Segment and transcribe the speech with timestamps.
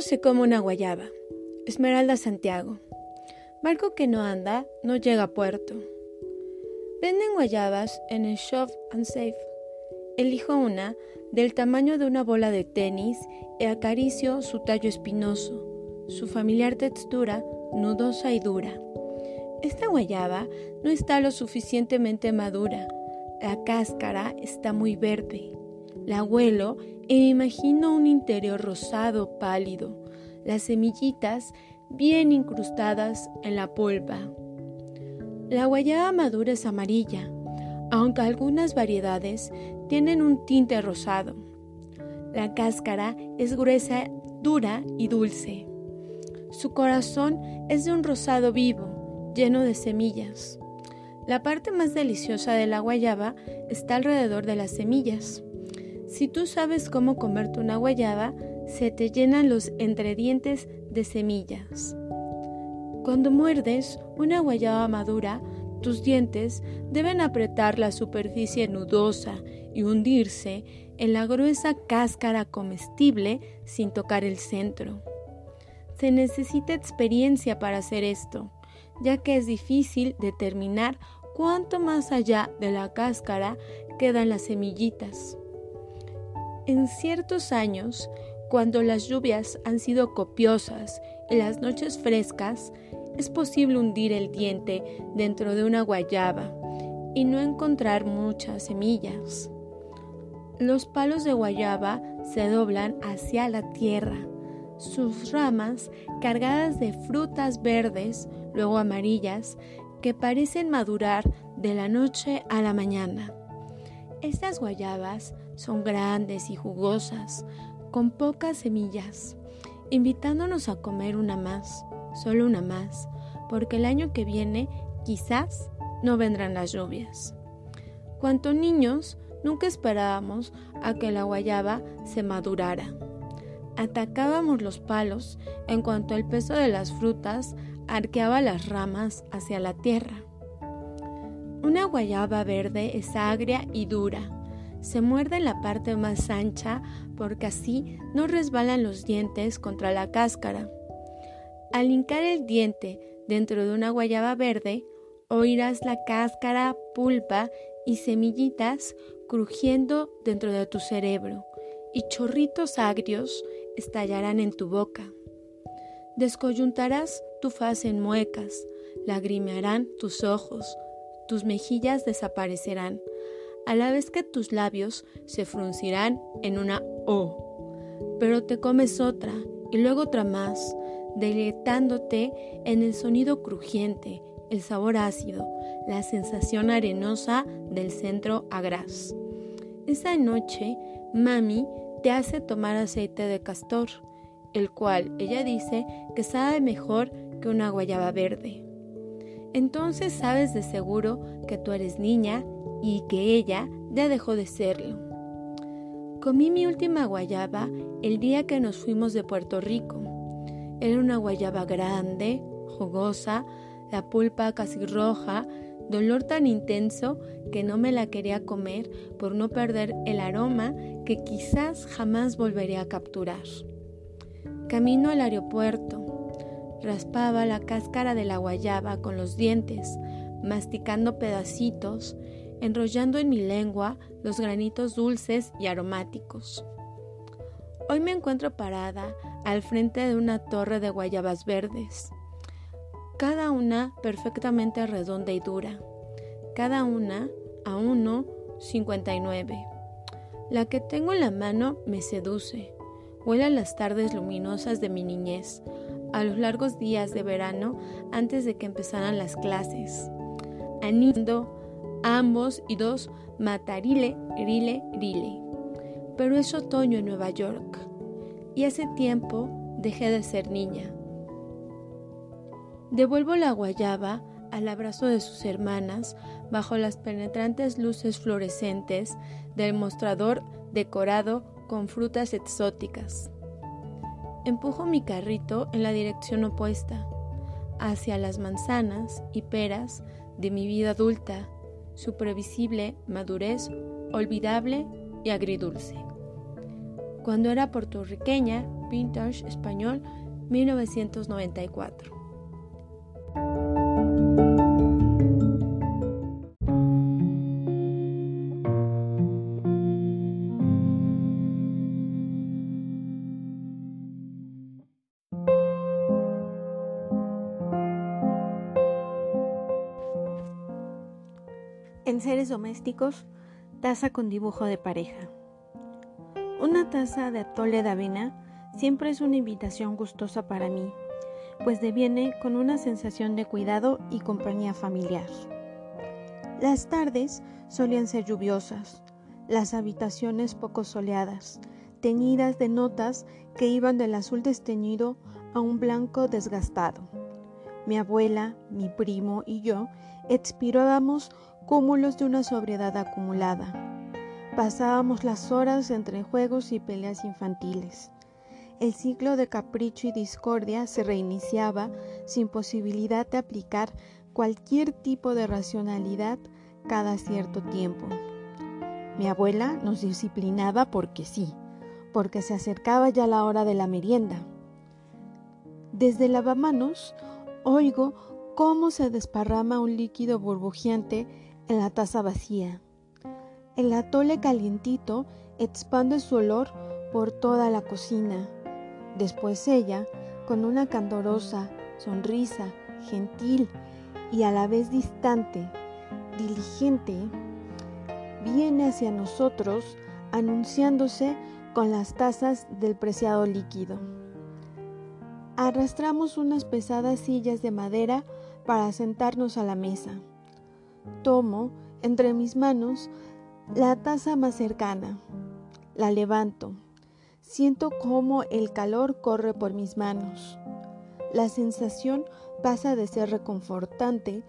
[0.00, 1.10] ¿Cómo se come una guayaba?
[1.66, 2.78] Esmeralda Santiago.
[3.62, 5.74] Barco que no anda, no llega a puerto.
[7.02, 9.36] Venden guayabas en el Shop and Safe.
[10.16, 10.96] Elijo una
[11.32, 13.18] del tamaño de una bola de tenis
[13.58, 17.44] y acaricio su tallo espinoso, su familiar textura
[17.74, 18.80] nudosa y dura.
[19.60, 20.48] Esta guayaba
[20.82, 22.88] no está lo suficientemente madura.
[23.42, 25.59] La cáscara está muy verde.
[26.06, 26.76] La huelo
[27.08, 30.04] e imagino un interior rosado pálido,
[30.44, 31.52] las semillitas
[31.90, 34.18] bien incrustadas en la polpa.
[35.48, 37.30] La guayaba madura es amarilla,
[37.90, 39.52] aunque algunas variedades
[39.88, 41.34] tienen un tinte rosado.
[42.32, 44.04] La cáscara es gruesa,
[44.42, 45.66] dura y dulce.
[46.52, 50.58] Su corazón es de un rosado vivo, lleno de semillas.
[51.26, 53.34] La parte más deliciosa de la guayaba
[53.68, 55.42] está alrededor de las semillas.
[56.10, 58.34] Si tú sabes cómo comerte una guayaba,
[58.66, 61.96] se te llenan los entredientes de semillas.
[63.04, 65.40] Cuando muerdes una guayaba madura,
[65.82, 69.40] tus dientes deben apretar la superficie nudosa
[69.72, 70.64] y hundirse
[70.98, 75.04] en la gruesa cáscara comestible sin tocar el centro.
[76.00, 78.50] Se necesita experiencia para hacer esto,
[79.00, 80.98] ya que es difícil determinar
[81.36, 83.56] cuánto más allá de la cáscara
[83.96, 85.38] quedan las semillitas.
[86.66, 88.10] En ciertos años,
[88.48, 92.72] cuando las lluvias han sido copiosas y las noches frescas,
[93.16, 94.82] es posible hundir el diente
[95.14, 96.52] dentro de una guayaba
[97.14, 99.50] y no encontrar muchas semillas.
[100.58, 104.26] Los palos de guayaba se doblan hacia la tierra
[104.80, 109.58] sus ramas cargadas de frutas verdes, luego amarillas,
[110.00, 113.34] que parecen madurar de la noche a la mañana.
[114.22, 117.44] Estas guayabas son grandes y jugosas,
[117.90, 119.36] con pocas semillas,
[119.90, 121.84] invitándonos a comer una más,
[122.22, 123.08] solo una más,
[123.48, 124.68] porque el año que viene
[125.04, 125.70] quizás
[126.02, 127.34] no vendrán las lluvias.
[128.18, 132.94] Cuanto niños, nunca esperábamos a que la guayaba se madurara
[133.80, 137.54] atacábamos los palos en cuanto el peso de las frutas
[137.88, 140.22] arqueaba las ramas hacia la tierra.
[141.62, 144.39] Una guayaba verde es agria y dura.
[144.80, 146.82] Se muerde la parte más ancha
[147.16, 150.70] porque así no resbalan los dientes contra la cáscara.
[151.72, 152.98] Al hincar el diente
[153.28, 154.84] dentro de una guayaba verde,
[155.28, 157.50] oirás la cáscara, pulpa
[157.86, 158.96] y semillitas
[159.28, 161.44] crujiendo dentro de tu cerebro
[161.92, 163.44] y chorritos agrios
[163.76, 165.12] estallarán en tu boca.
[166.16, 168.66] Descoyuntarás tu faz en muecas,
[169.06, 170.76] lagrimearán tus ojos,
[171.28, 173.00] tus mejillas desaparecerán,
[173.70, 178.16] a la vez que tus labios se fruncirán en una O.
[178.18, 179.32] Pero te comes otra
[179.70, 180.76] y luego otra más,
[181.14, 182.32] deleitándote
[182.64, 185.46] en el sonido crujiente, el sabor ácido,
[185.86, 189.14] la sensación arenosa del centro a.
[189.86, 190.76] Esa noche,
[191.14, 191.64] mami
[192.02, 193.88] te hace tomar aceite de castor,
[194.52, 198.64] el cual ella dice que sabe mejor que una guayaba verde.
[199.52, 202.44] Entonces sabes de seguro que tú eres niña
[202.82, 204.98] y que ella ya dejó de serlo.
[206.20, 207.68] Comí mi última guayaba
[208.02, 210.02] el día que nos fuimos de Puerto Rico.
[210.80, 212.42] Era una guayaba grande,
[212.78, 213.44] jugosa,
[213.90, 215.46] la pulpa casi roja,
[215.88, 217.18] dolor tan intenso
[217.52, 220.74] que no me la quería comer por no perder el aroma
[221.04, 223.42] que quizás jamás volveré a capturar.
[224.68, 229.98] Camino al aeropuerto, raspaba la cáscara de la guayaba con los dientes,
[230.44, 232.16] masticando pedacitos,
[232.60, 236.64] enrollando en mi lengua los granitos dulces y aromáticos.
[237.88, 242.10] Hoy me encuentro parada al frente de una torre de guayabas verdes
[243.20, 245.78] cada una perfectamente redonda y dura,
[246.54, 247.28] cada una
[247.66, 249.68] a 1,59.
[250.50, 252.72] La que tengo en la mano me seduce,
[253.26, 255.62] huele a las tardes luminosas de mi niñez,
[256.14, 257.78] a los largos días de verano
[258.10, 260.10] antes de que empezaran las clases.
[260.80, 261.59] Anindo
[262.02, 265.40] ambos y dos matarile, rile, rile.
[266.16, 267.78] Pero es otoño en Nueva York
[268.54, 269.48] y hace tiempo
[269.78, 270.92] dejé de ser niña.
[272.90, 276.16] Devuelvo la guayaba al abrazo de sus hermanas
[276.50, 279.16] bajo las penetrantes luces fluorescentes
[279.54, 280.42] del mostrador
[280.72, 283.30] decorado con frutas exóticas.
[284.44, 287.06] Empujo mi carrito en la dirección opuesta,
[287.78, 290.02] hacia las manzanas y peras
[290.38, 291.48] de mi vida adulta,
[292.00, 293.68] su previsible madurez
[294.12, 294.86] olvidable
[295.22, 295.94] y agridulce.
[297.22, 300.02] Cuando era puertorriqueña, Vintage Español
[300.48, 302.19] 1994.
[322.10, 323.24] En seres domésticos,
[323.80, 325.30] taza con dibujo de pareja.
[326.60, 330.92] Una taza de atole de avena siempre es una invitación gustosa para mí,
[331.62, 335.28] pues deviene con una sensación de cuidado y compañía familiar.
[336.60, 339.04] Las tardes solían ser lluviosas,
[339.46, 341.60] las habitaciones poco soleadas,
[342.00, 343.24] teñidas de notas
[343.54, 345.16] que iban del azul desteñido
[345.54, 347.02] a un blanco desgastado.
[347.86, 349.86] Mi abuela, mi primo y yo
[350.28, 351.30] expirábamos
[351.66, 353.72] cúmulos de una sobriedad acumulada.
[354.56, 358.10] Pasábamos las horas entre juegos y peleas infantiles.
[358.80, 361.90] El ciclo de capricho y discordia se reiniciaba
[362.26, 363.92] sin posibilidad de aplicar
[364.32, 366.38] cualquier tipo de racionalidad
[366.88, 368.06] cada cierto tiempo.
[369.18, 371.54] Mi abuela nos disciplinaba porque sí,
[372.12, 374.46] porque se acercaba ya la hora de la merienda.
[375.92, 377.14] Desde lavamanos
[377.64, 378.14] oigo
[378.54, 381.26] cómo se desparrama un líquido burbujeante
[381.70, 382.80] en la taza vacía.
[383.76, 385.26] El atole calientito
[385.60, 386.68] expande su olor
[387.12, 388.48] por toda la cocina.
[389.16, 390.04] Después ella,
[390.48, 392.66] con una candorosa sonrisa
[393.08, 393.68] gentil
[394.32, 395.70] y a la vez distante,
[396.38, 397.14] diligente,
[398.44, 399.96] viene hacia nosotros
[400.32, 401.36] anunciándose
[401.72, 403.96] con las tazas del preciado líquido.
[405.56, 408.24] Arrastramos unas pesadas sillas de madera
[408.66, 410.20] para sentarnos a la mesa.
[411.22, 411.70] Tomo
[412.02, 413.10] entre mis manos
[413.74, 415.20] la taza más cercana.
[415.94, 416.72] La levanto.
[417.40, 420.58] Siento cómo el calor corre por mis manos.
[421.32, 422.24] La sensación
[422.62, 424.42] pasa de ser reconfortante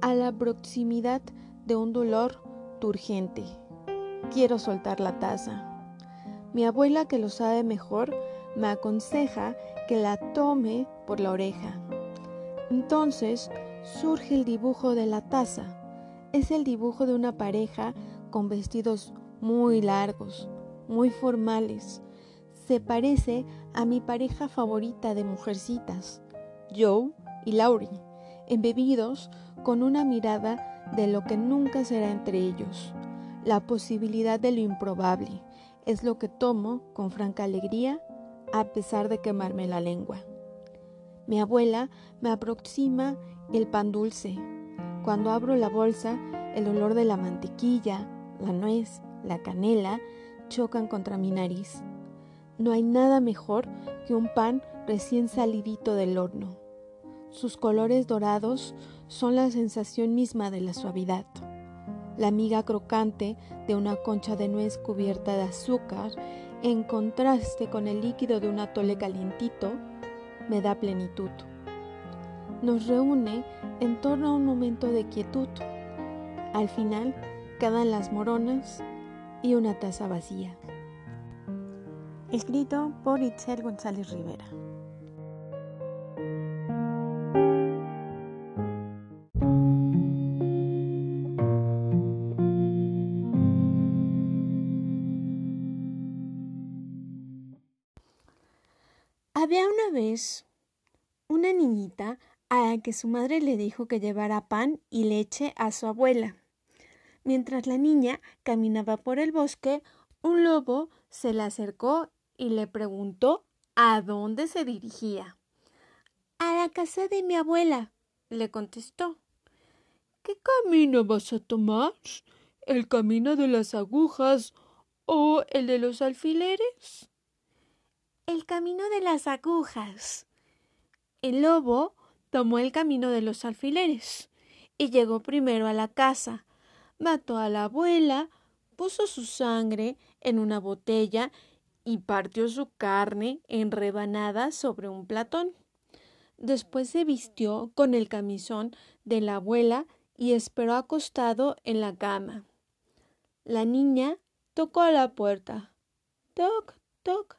[0.00, 1.22] a la proximidad
[1.66, 2.40] de un dolor
[2.80, 3.44] turgente.
[4.32, 5.64] Quiero soltar la taza.
[6.52, 8.14] Mi abuela, que lo sabe mejor,
[8.56, 9.56] me aconseja
[9.88, 11.80] que la tome por la oreja.
[12.70, 13.50] Entonces
[13.82, 15.77] surge el dibujo de la taza
[16.32, 17.94] es el dibujo de una pareja
[18.30, 20.48] con vestidos muy largos,
[20.88, 22.02] muy formales.
[22.66, 23.44] Se parece
[23.74, 26.20] a mi pareja favorita de mujercitas,
[26.76, 27.10] Joe
[27.44, 28.02] y Laurie,
[28.46, 29.30] embebidos
[29.62, 32.92] con una mirada de lo que nunca será entre ellos.
[33.44, 35.42] La posibilidad de lo improbable
[35.86, 38.02] es lo que tomo con franca alegría
[38.52, 40.18] a pesar de quemarme la lengua.
[41.26, 41.90] Mi abuela
[42.20, 43.16] me aproxima
[43.52, 44.36] el pan dulce,
[45.04, 46.18] cuando abro la bolsa,
[46.54, 48.08] el olor de la mantequilla,
[48.40, 50.00] la nuez, la canela
[50.48, 51.82] chocan contra mi nariz.
[52.58, 53.68] No hay nada mejor
[54.06, 56.56] que un pan recién salidito del horno.
[57.30, 58.74] Sus colores dorados
[59.06, 61.26] son la sensación misma de la suavidad.
[62.16, 63.36] La miga crocante
[63.66, 66.12] de una concha de nuez cubierta de azúcar,
[66.62, 69.72] en contraste con el líquido de un atole calientito,
[70.48, 71.30] me da plenitud
[72.62, 73.44] nos reúne
[73.80, 75.48] en torno a un momento de quietud.
[76.54, 77.14] Al final
[77.60, 78.82] quedan las moronas
[79.42, 80.56] y una taza vacía.
[82.32, 84.44] Escrito por Itzel González Rivera.
[99.34, 100.47] Había una vez
[102.70, 106.36] a que su madre le dijo que llevara pan y leche a su abuela.
[107.24, 109.82] Mientras la niña caminaba por el bosque,
[110.22, 113.44] un lobo se le acercó y le preguntó
[113.74, 115.36] a dónde se dirigía.
[116.38, 117.92] A la casa de mi abuela,
[118.30, 119.18] le contestó.
[120.22, 121.92] ¿Qué camino vas a tomar?
[122.66, 124.54] ¿El camino de las agujas
[125.06, 127.08] o el de los alfileres?
[128.26, 130.26] El camino de las agujas.
[131.22, 131.94] El lobo
[132.30, 134.30] tomó el camino de los alfileres
[134.76, 136.44] y llegó primero a la casa.
[136.98, 138.28] Mató a la abuela,
[138.76, 141.32] puso su sangre en una botella
[141.84, 145.54] y partió su carne en rebanadas sobre un platón.
[146.36, 152.44] Después se vistió con el camisón de la abuela y esperó acostado en la cama.
[153.44, 154.18] La niña
[154.54, 155.72] tocó a la puerta.
[156.34, 157.38] Toc, toc.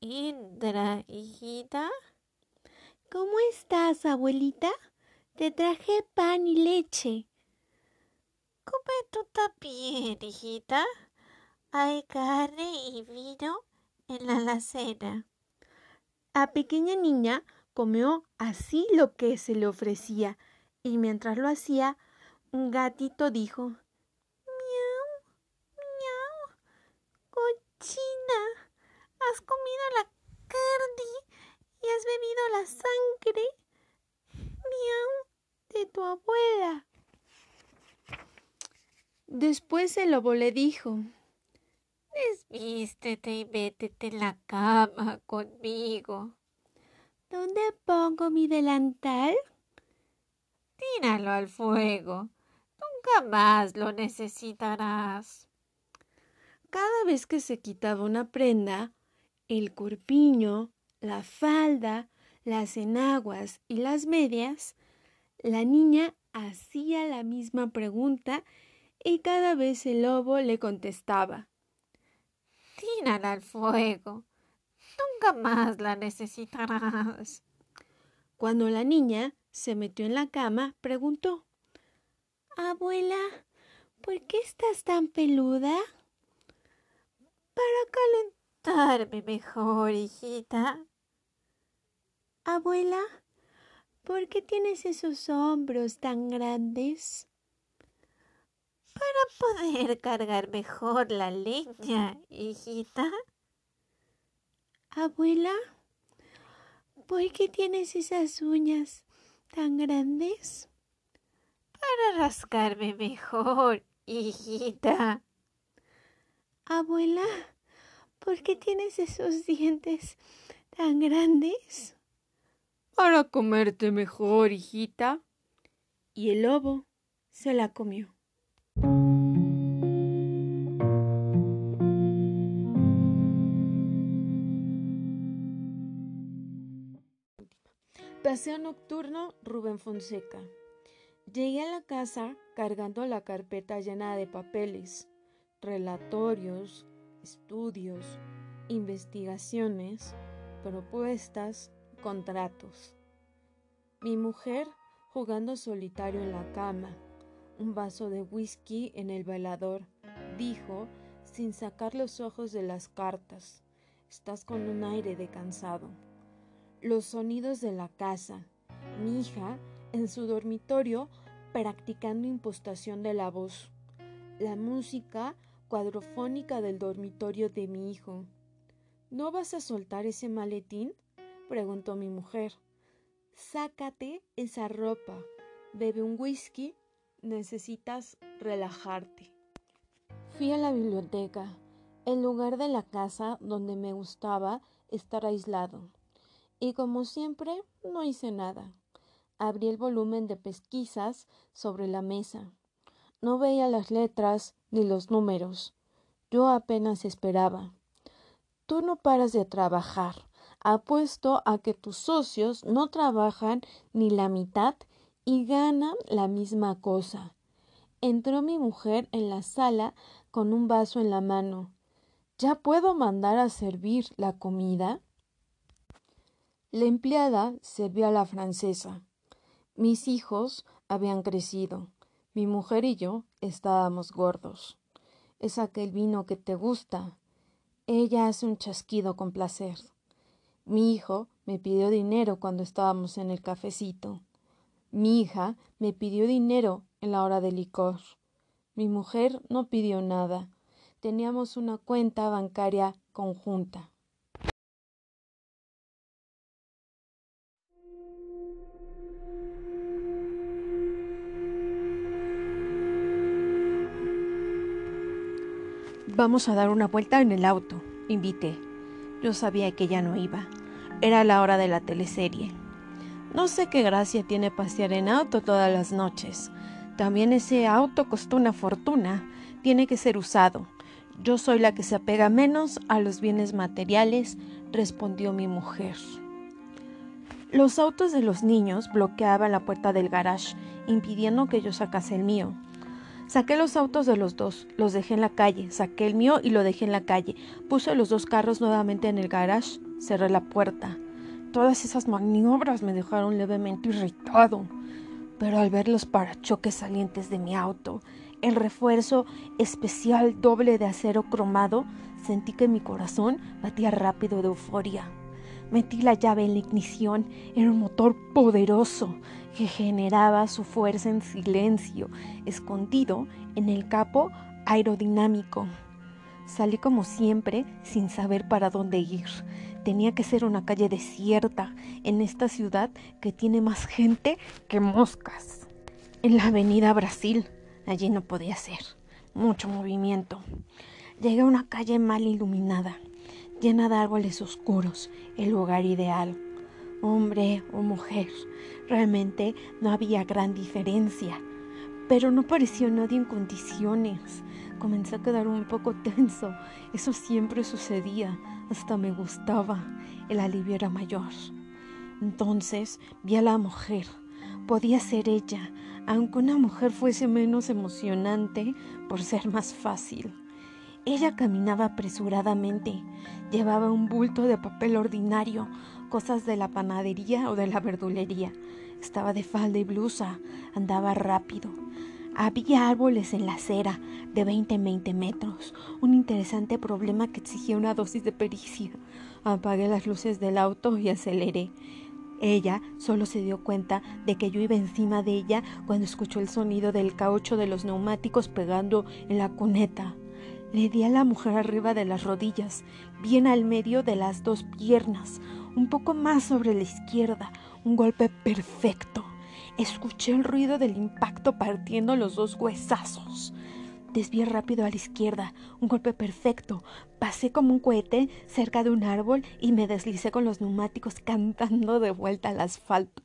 [0.00, 1.90] Indra, hijita.
[3.10, 4.68] ¿Cómo estás, abuelita?
[5.36, 7.28] Te traje pan y leche.
[8.64, 10.84] Come tú también, hijita.
[11.70, 13.64] Hay carne y vino
[14.08, 15.24] en la alacena.
[16.34, 17.44] La pequeña niña
[17.74, 20.36] comió así lo que se le ofrecía,
[20.82, 21.96] y mientras lo hacía,
[22.50, 23.68] un gatito dijo
[24.46, 25.06] Miau,
[25.76, 26.56] miau,
[27.30, 28.40] cochina,
[29.30, 30.15] has comido la
[32.66, 33.42] sangre.
[34.34, 35.10] Miau
[35.72, 36.86] de tu abuela.
[39.26, 40.98] Después el lobo le dijo
[42.14, 46.32] Desvístete y vétete en la cama conmigo.
[47.28, 49.34] ¿Dónde pongo mi delantal?
[50.76, 52.28] Tíralo al fuego.
[52.80, 55.48] Nunca más lo necesitarás.
[56.70, 58.92] Cada vez que se quitaba una prenda,
[59.48, 60.70] el corpiño,
[61.00, 62.08] la falda,
[62.46, 64.76] las enaguas y las medias,
[65.38, 68.44] la niña hacía la misma pregunta
[69.02, 71.48] y cada vez el lobo le contestaba
[72.76, 74.24] Tírala al fuego.
[74.98, 77.42] Nunca más la necesitarás.
[78.36, 81.44] Cuando la niña se metió en la cama, preguntó
[82.56, 83.18] Abuela,
[84.02, 85.76] ¿por qué estás tan peluda?
[87.54, 90.86] Para calentarme mejor, hijita.
[92.48, 93.02] Abuela,
[94.04, 97.26] ¿por qué tienes esos hombros tan grandes?
[98.94, 103.10] para poder cargar mejor la leña, hijita.
[104.90, 105.52] Abuela,
[107.08, 109.04] ¿por qué tienes esas uñas
[109.52, 110.68] tan grandes?
[111.72, 115.24] Para rascarme mejor, hijita.
[116.64, 117.26] Abuela,
[118.20, 120.16] ¿por qué tienes esos dientes
[120.76, 121.95] tan grandes?
[122.96, 125.20] Para comerte mejor, hijita.
[126.14, 126.86] Y el lobo
[127.30, 128.16] se la comió.
[138.22, 140.40] Paseo nocturno Rubén Fonseca.
[141.30, 145.06] Llegué a la casa cargando la carpeta llena de papeles,
[145.60, 146.86] relatorios,
[147.22, 148.18] estudios,
[148.68, 150.14] investigaciones,
[150.62, 151.70] propuestas,
[152.06, 152.94] contratos.
[154.00, 154.68] Mi mujer
[155.12, 156.96] jugando solitario en la cama
[157.58, 159.88] un vaso de whisky en el velador,
[160.38, 160.86] dijo,
[161.24, 163.64] sin sacar los ojos de las cartas.
[164.08, 165.90] Estás con un aire de cansado.
[166.80, 168.46] Los sonidos de la casa.
[169.02, 169.58] Mi hija,
[169.90, 171.08] en su dormitorio,
[171.52, 173.72] practicando impostación de la voz.
[174.38, 175.34] La música
[175.66, 178.26] cuadrofónica del dormitorio de mi hijo.
[179.10, 180.94] ¿No vas a soltar ese maletín?
[181.48, 182.52] Preguntó mi mujer.
[183.34, 185.18] Sácate esa ropa,
[185.72, 186.74] bebe un whisky
[187.22, 189.32] necesitas relajarte.
[190.36, 191.56] Fui a la biblioteca,
[192.04, 195.88] el lugar de la casa donde me gustaba estar aislado.
[196.60, 198.72] Y como siempre, no hice nada.
[199.38, 202.50] Abrí el volumen de pesquisas sobre la mesa.
[203.20, 205.74] No veía las letras ni los números.
[206.30, 207.74] Yo apenas esperaba.
[208.66, 210.14] Tú no paras de trabajar.
[210.60, 213.60] Apuesto a que tus socios no trabajan
[213.92, 214.74] ni la mitad
[215.24, 217.34] y ganan la misma cosa.
[218.00, 219.94] Entró mi mujer en la sala
[220.30, 221.72] con un vaso en la mano.
[222.38, 225.00] ¿Ya puedo mandar a servir la comida?
[226.70, 229.02] La empleada sirvió a la francesa.
[229.74, 231.88] Mis hijos habían crecido.
[232.34, 234.76] Mi mujer y yo estábamos gordos.
[235.38, 237.16] Es aquel vino que te gusta.
[237.86, 239.78] Ella hace un chasquido con placer.
[240.68, 244.20] Mi hijo me pidió dinero cuando estábamos en el cafecito.
[244.90, 248.00] Mi hija me pidió dinero en la hora del licor.
[248.74, 250.48] Mi mujer no pidió nada.
[250.98, 253.92] Teníamos una cuenta bancaria conjunta.
[266.08, 268.65] Vamos a dar una vuelta en el auto, invité.
[269.22, 270.46] Yo sabía que ella no iba.
[271.00, 272.52] Era la hora de la teleserie.
[273.34, 276.50] No sé qué gracia tiene pasear en auto todas las noches.
[276.96, 279.28] También ese auto costó una fortuna.
[279.62, 280.66] Tiene que ser usado.
[281.22, 284.36] Yo soy la que se apega menos a los bienes materiales,
[284.72, 285.96] respondió mi mujer.
[287.52, 290.56] Los autos de los niños bloqueaban la puerta del garage,
[290.86, 292.54] impidiendo que yo sacase el mío.
[293.26, 296.50] Saqué los autos de los dos, los dejé en la calle, saqué el mío y
[296.50, 297.34] lo dejé en la calle.
[297.68, 300.96] Puse los dos carros nuevamente en el garage, cerré la puerta.
[301.52, 304.66] Todas esas maniobras me dejaron levemente irritado,
[305.38, 308.00] pero al ver los parachoques salientes de mi auto
[308.42, 309.26] el refuerzo
[309.58, 311.84] especial doble de acero cromado,
[312.24, 315.04] sentí que mi corazón batía rápido de euforia.
[315.70, 319.16] Metí la llave en la ignición, era un motor poderoso
[319.56, 322.08] que generaba su fuerza en silencio,
[322.44, 324.30] escondido en el capo
[324.64, 325.66] aerodinámico.
[326.46, 329.26] Salí como siempre sin saber para dónde ir.
[329.84, 335.66] Tenía que ser una calle desierta en esta ciudad que tiene más gente que moscas.
[336.22, 337.46] En la avenida Brasil,
[337.86, 338.78] allí no podía ser.
[339.34, 340.40] Mucho movimiento.
[341.20, 342.96] Llegué a una calle mal iluminada
[343.60, 346.36] llena de árboles oscuros, el lugar ideal.
[347.02, 348.28] Hombre o mujer,
[348.88, 351.40] realmente no había gran diferencia,
[352.08, 354.42] pero no pareció nadie en condiciones.
[354.78, 356.54] Comencé a quedar un poco tenso,
[356.92, 358.38] eso siempre sucedía,
[358.70, 359.84] hasta me gustaba,
[360.28, 361.32] el alivio era mayor.
[362.20, 364.06] Entonces vi a la mujer,
[364.66, 365.70] podía ser ella,
[366.06, 368.74] aunque una mujer fuese menos emocionante
[369.08, 370.32] por ser más fácil.
[371.08, 373.00] Ella caminaba apresuradamente,
[373.52, 375.68] llevaba un bulto de papel ordinario,
[376.08, 378.52] cosas de la panadería o de la verdulería.
[379.00, 380.40] Estaba de falda y blusa,
[380.74, 381.70] andaba rápido.
[382.34, 384.00] Había árboles en la acera
[384.34, 388.90] de 20 en 20 metros, un interesante problema que exigía una dosis de pericia.
[389.44, 391.70] Apagué las luces del auto y aceleré.
[392.40, 396.48] Ella solo se dio cuenta de que yo iba encima de ella cuando escuchó el
[396.48, 400.16] sonido del caucho de los neumáticos pegando en la cuneta.
[400.76, 402.84] Le di a la mujer arriba de las rodillas,
[403.22, 405.40] bien al medio de las dos piernas,
[405.74, 407.50] un poco más sobre la izquierda,
[407.82, 409.24] un golpe perfecto.
[409.78, 413.54] Escuché el ruido del impacto partiendo los dos huesazos.
[414.12, 416.84] Desvié rápido a la izquierda, un golpe perfecto.
[417.18, 422.00] Pasé como un cohete cerca de un árbol y me deslicé con los neumáticos cantando
[422.00, 423.22] de vuelta al asfalto.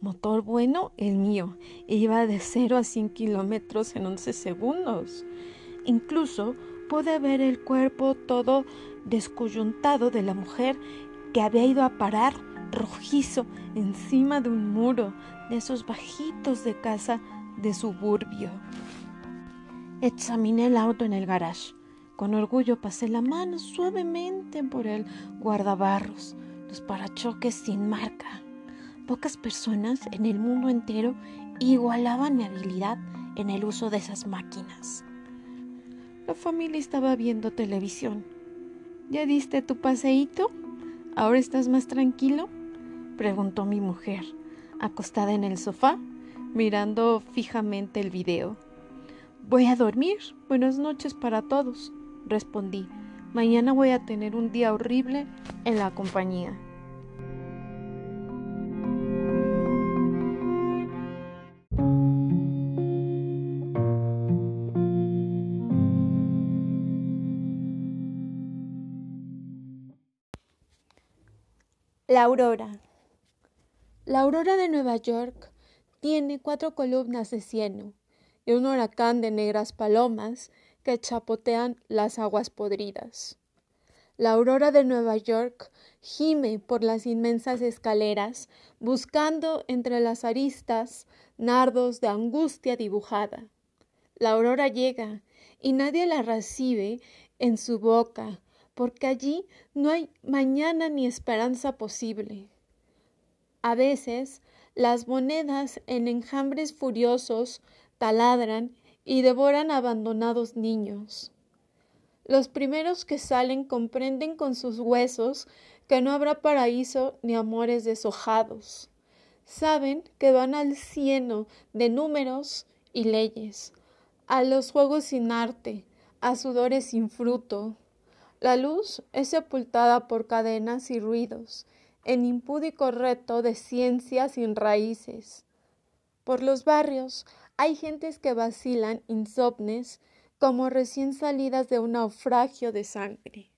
[0.00, 1.56] Motor bueno, el mío.
[1.86, 5.24] Iba de 0 a 100 kilómetros en 11 segundos.
[5.84, 6.54] Incluso
[6.92, 8.66] pude ver el cuerpo todo
[9.06, 10.78] descoyuntado de la mujer
[11.32, 12.34] que había ido a parar
[12.70, 15.14] rojizo encima de un muro
[15.48, 17.18] de esos bajitos de casa
[17.56, 18.50] de suburbio.
[20.02, 21.72] Examiné el auto en el garage.
[22.16, 25.06] Con orgullo pasé la mano suavemente por el
[25.40, 26.36] guardabarros,
[26.68, 28.42] los parachoques sin marca.
[29.06, 31.14] Pocas personas en el mundo entero
[31.58, 32.98] igualaban mi habilidad
[33.36, 35.06] en el uso de esas máquinas.
[36.32, 38.24] La familia estaba viendo televisión.
[39.10, 40.50] ¿Ya diste tu paseíto?
[41.14, 42.48] ¿Ahora estás más tranquilo?
[43.18, 44.24] preguntó mi mujer,
[44.80, 45.98] acostada en el sofá,
[46.54, 48.56] mirando fijamente el video.
[49.46, 50.16] Voy a dormir.
[50.48, 51.92] Buenas noches para todos,
[52.24, 52.88] respondí.
[53.34, 55.26] Mañana voy a tener un día horrible
[55.66, 56.58] en la compañía.
[72.12, 72.78] La aurora.
[74.04, 75.50] La aurora de Nueva York
[76.00, 77.94] tiene cuatro columnas de cieno
[78.44, 80.50] y un huracán de negras palomas
[80.82, 83.38] que chapotean las aguas podridas.
[84.18, 85.72] La aurora de Nueva York
[86.02, 91.06] gime por las inmensas escaleras, buscando entre las aristas
[91.38, 93.46] nardos de angustia dibujada.
[94.16, 95.22] La aurora llega
[95.58, 97.00] y nadie la recibe
[97.38, 98.38] en su boca,
[98.74, 102.48] porque allí no hay mañana ni esperanza posible.
[103.62, 104.42] A veces
[104.74, 107.60] las monedas en enjambres furiosos
[107.98, 111.30] taladran y devoran abandonados niños.
[112.24, 115.48] Los primeros que salen comprenden con sus huesos
[115.88, 118.88] que no habrá paraíso ni amores deshojados.
[119.44, 123.72] Saben que van al cieno de números y leyes,
[124.26, 125.84] a los juegos sin arte,
[126.20, 127.76] a sudores sin fruto,
[128.42, 131.64] la luz es sepultada por cadenas y ruidos,
[132.04, 135.44] en impúdico reto de ciencia sin raíces.
[136.24, 137.24] Por los barrios
[137.56, 140.00] hay gentes que vacilan insomnes
[140.40, 143.51] como recién salidas de un naufragio de sangre.